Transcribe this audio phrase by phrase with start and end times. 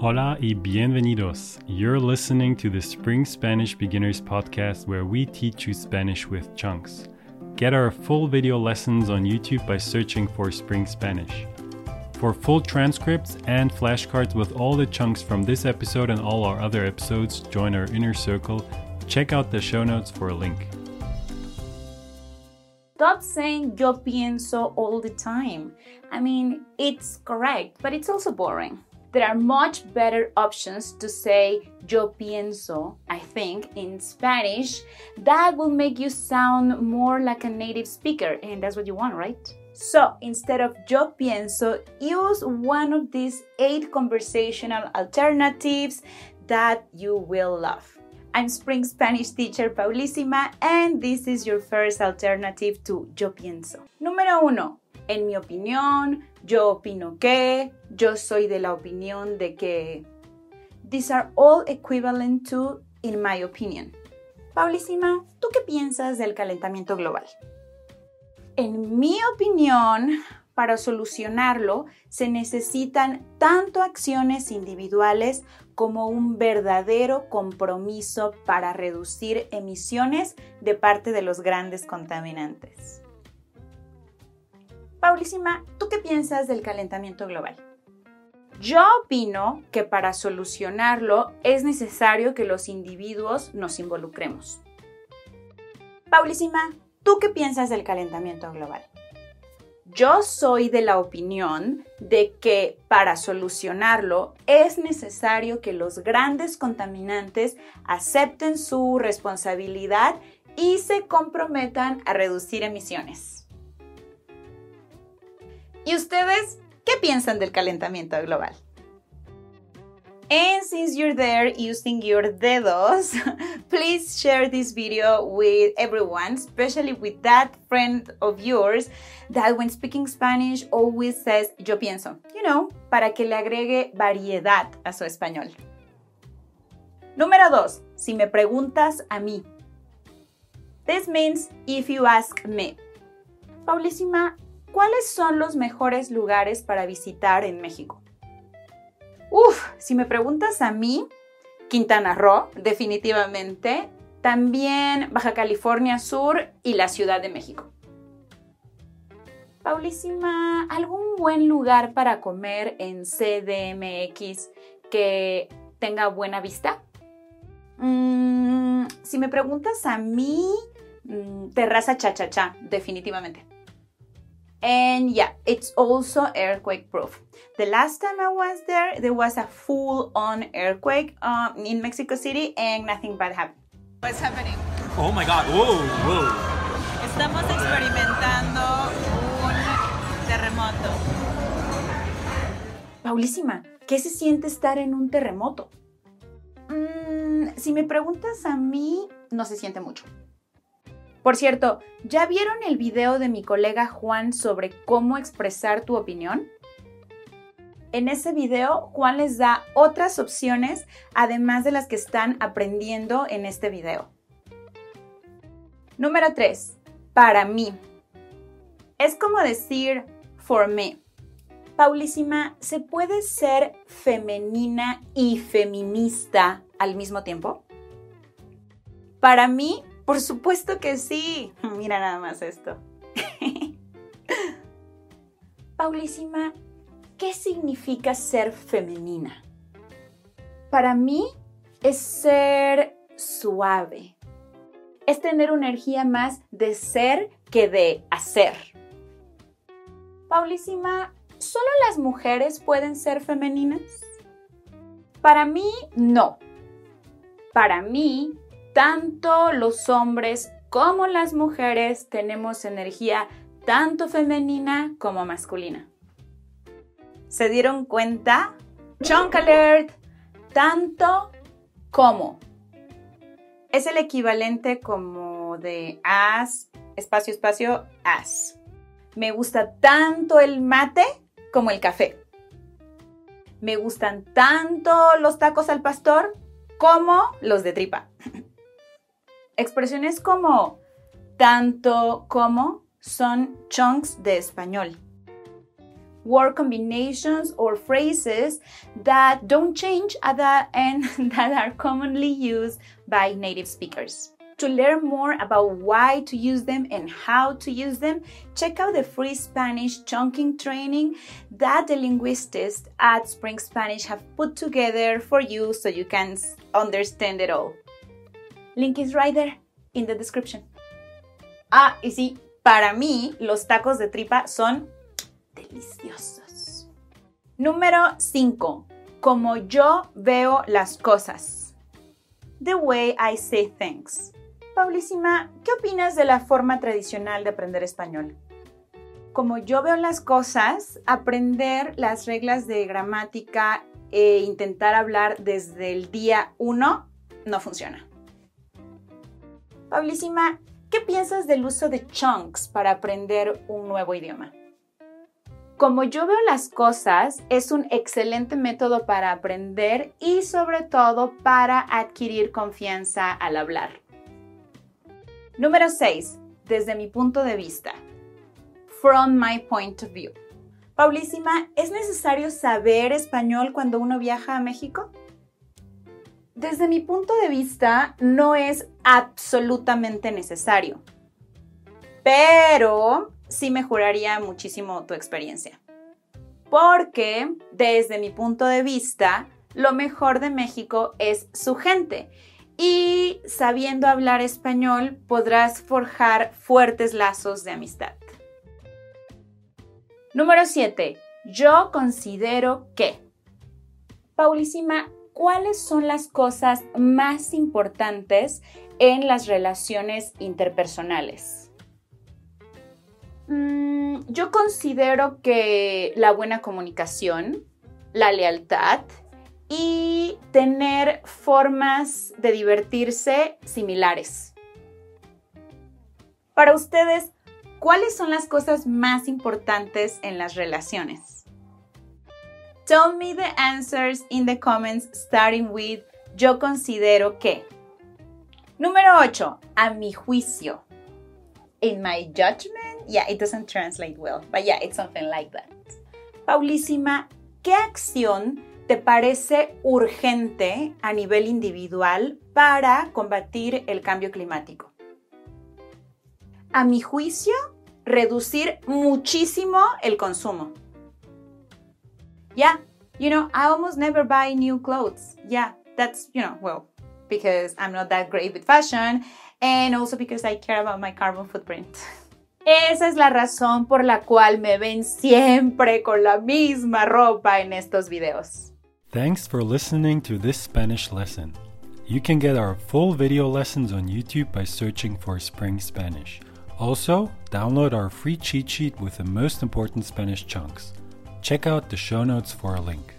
[0.00, 1.58] Hola y bienvenidos.
[1.66, 7.08] You're listening to the Spring Spanish Beginners podcast where we teach you Spanish with chunks.
[7.56, 11.46] Get our full video lessons on YouTube by searching for Spring Spanish.
[12.12, 16.60] For full transcripts and flashcards with all the chunks from this episode and all our
[16.60, 18.64] other episodes, join our inner circle.
[19.08, 20.68] Check out the show notes for a link.
[22.94, 25.72] Stop saying yo pienso all the time.
[26.12, 28.78] I mean, it's correct, but it's also boring.
[29.10, 34.82] There are much better options to say yo pienso, I think, in Spanish.
[35.18, 39.14] That will make you sound more like a native speaker, and that's what you want,
[39.14, 39.38] right?
[39.72, 46.02] So instead of yo pienso, use one of these eight conversational alternatives
[46.46, 47.98] that you will love.
[48.34, 53.80] I'm Spring Spanish teacher Paulísima, and this is your first alternative to yo pienso.
[54.02, 60.06] Número uno, en mi opinión, yo opino que, yo soy de la opinión de que.
[60.88, 63.92] These are all equivalent to in my opinion.
[64.54, 67.24] Paulísima, ¿tú qué piensas del calentamiento global?
[68.56, 70.22] En mi opinión,
[70.54, 80.74] para solucionarlo se necesitan tanto acciones individuales como un verdadero compromiso para reducir emisiones de
[80.74, 83.02] parte de los grandes contaminantes.
[85.00, 87.56] Paulísima, ¿tú qué piensas del calentamiento global?
[88.60, 94.60] Yo opino que para solucionarlo es necesario que los individuos nos involucremos.
[96.10, 96.74] Paulísima,
[97.04, 98.82] ¿tú qué piensas del calentamiento global?
[99.84, 107.56] Yo soy de la opinión de que para solucionarlo es necesario que los grandes contaminantes
[107.84, 110.16] acepten su responsabilidad
[110.56, 113.47] y se comprometan a reducir emisiones.
[115.88, 118.54] ¿Y ustedes qué piensan del calentamiento global?
[120.28, 123.14] And since you're there using your dedos,
[123.70, 128.90] please share this video with everyone, especially with that friend of yours
[129.30, 134.66] that when speaking Spanish always says yo pienso, you know, para que le agregue variedad
[134.84, 135.50] a su español.
[137.16, 137.80] Número 2.
[137.96, 139.42] Si me preguntas a mí.
[140.84, 142.76] This means if you ask me.
[144.78, 148.00] ¿Cuáles son los mejores lugares para visitar en México?
[149.28, 151.08] Uf, si me preguntas a mí,
[151.68, 153.88] Quintana Roo, definitivamente.
[154.20, 157.72] También Baja California Sur y la Ciudad de México.
[159.64, 164.48] Paulísima, ¿algún buen lugar para comer en CDMX
[164.92, 165.48] que
[165.80, 166.84] tenga buena vista?
[167.78, 170.48] Mm, si me preguntas a mí,
[171.02, 173.57] mm, Terraza Cha-Cha-Cha, definitivamente.
[174.62, 177.20] And yeah, it's also earthquake proof.
[177.56, 182.16] The last time I was there, there was a full on earthquake um, in Mexico
[182.16, 183.58] City and nothing bad happened.
[184.00, 184.54] What's happening?
[184.96, 186.58] Oh my god, whoa, whoa.
[187.06, 188.60] Estamos experimentando
[189.44, 190.90] un terremoto.
[193.02, 195.70] Paulísima, ¿qué se siente estar en un terremoto?
[196.68, 200.04] Mm, si me preguntas a mí, no se siente mucho.
[201.28, 206.48] Por cierto, ¿ya vieron el video de mi colega Juan sobre cómo expresar tu opinión?
[207.92, 213.44] En ese video, Juan les da otras opciones además de las que están aprendiendo en
[213.44, 214.08] este video.
[215.98, 216.78] Número 3.
[217.12, 217.74] Para mí.
[218.96, 220.04] Es como decir
[220.38, 220.98] for me.
[221.76, 227.64] Paulísima, ¿se puede ser femenina y feminista al mismo tiempo?
[229.20, 231.52] Para mí, por supuesto que sí.
[231.76, 232.78] Mira nada más esto.
[235.76, 236.54] Paulísima,
[237.18, 239.44] ¿qué significa ser femenina?
[240.70, 241.26] Para mí
[241.82, 244.16] es ser suave.
[245.06, 248.54] Es tener una energía más de ser que de hacer.
[250.26, 253.82] Paulísima, ¿solo las mujeres pueden ser femeninas?
[255.20, 256.38] Para mí, no.
[257.52, 258.38] Para mí,
[258.74, 263.28] tanto los hombres como las mujeres tenemos energía
[263.64, 265.88] tanto femenina como masculina.
[267.28, 268.54] ¿Se dieron cuenta?
[269.02, 269.92] Chunk alert,
[270.52, 271.30] tanto
[271.90, 272.38] como.
[273.70, 278.58] Es el equivalente como de as, espacio, espacio, as.
[279.14, 281.04] Me gusta tanto el mate
[281.52, 282.18] como el café.
[283.60, 286.36] Me gustan tanto los tacos al pastor
[286.78, 288.08] como los de tripa.
[289.58, 290.78] Expresiones como
[291.36, 294.96] tanto como son chunks de español.
[296.24, 298.60] word combinations or phrases
[299.02, 302.78] that don't change and that are commonly used
[303.08, 304.32] by native speakers.
[304.58, 308.22] To learn more about why to use them and how to use them,
[308.54, 311.14] check out the free Spanish chunking training
[311.52, 316.36] that the linguists at Spring Spanish have put together for you so you can
[316.74, 317.72] understand it all.
[318.78, 319.58] Link is right there
[319.92, 320.62] in the description.
[321.68, 324.88] Ah, y sí, para mí los tacos de tripa son
[325.52, 326.88] deliciosos.
[327.56, 328.86] Número 5.
[329.18, 331.74] Como yo veo las cosas.
[332.62, 334.32] The way I say things.
[334.76, 338.36] Paulísima, ¿qué opinas de la forma tradicional de aprender español?
[339.32, 343.82] Como yo veo las cosas, aprender las reglas de gramática
[344.12, 347.08] e intentar hablar desde el día 1
[347.44, 348.07] no funciona.
[349.88, 354.52] Paulísima, ¿qué piensas del uso de chunks para aprender un nuevo idioma?
[355.78, 361.80] Como yo veo las cosas, es un excelente método para aprender y sobre todo para
[361.80, 364.00] adquirir confianza al hablar.
[365.56, 366.38] Número 6.
[366.66, 367.92] Desde mi punto de vista.
[369.00, 370.32] From my point of view.
[370.96, 375.10] Paulísima, ¿es necesario saber español cuando uno viaja a México?
[376.58, 381.00] Desde mi punto de vista, no es absolutamente necesario.
[382.24, 385.78] Pero sí mejoraría muchísimo tu experiencia.
[386.68, 392.28] Porque, desde mi punto de vista, lo mejor de México es su gente
[392.76, 398.14] y sabiendo hablar español podrás forjar fuertes lazos de amistad.
[400.34, 401.16] Número 7.
[401.44, 403.20] Yo considero que.
[404.34, 405.08] Paulísima,
[405.38, 408.60] ¿cuáles son las cosas más importantes
[408.98, 411.70] en las relaciones interpersonales?
[413.46, 417.64] Mm, yo considero que la buena comunicación,
[418.12, 419.02] la lealtad,
[419.68, 424.54] y tener formas de divertirse similares.
[426.52, 427.30] Para ustedes,
[427.78, 431.37] ¿cuáles son las cosas más importantes en las relaciones?
[432.88, 436.00] Tell me the answers in the comments starting with
[436.38, 437.62] yo considero que.
[438.78, 439.58] Número 8.
[439.76, 440.80] A mi juicio.
[441.82, 445.68] In my judgment, yeah, it doesn't translate well, but yeah, it's something like that.
[446.46, 447.28] Paulísima,
[447.62, 454.94] ¿qué acción te parece urgente a nivel individual para combatir el cambio climático?
[456.72, 457.52] A mi juicio,
[458.06, 460.72] reducir muchísimo el consumo.
[462.58, 462.78] Yeah,
[463.20, 465.36] you know, I almost never buy new clothes.
[465.46, 466.88] Yeah, that's, you know, well,
[467.28, 469.24] because I'm not that great with fashion
[469.62, 471.86] and also because I care about my carbon footprint.
[472.66, 477.72] Esa es la razón por la cual me ven siempre con la misma ropa en
[477.72, 478.72] estos videos.
[479.12, 481.52] Thanks for listening to this Spanish lesson.
[482.08, 486.40] You can get our full video lessons on YouTube by searching for Spring Spanish.
[486.80, 490.92] Also, download our free cheat sheet with the most important Spanish chunks.
[491.40, 493.17] Check out the show notes for a link.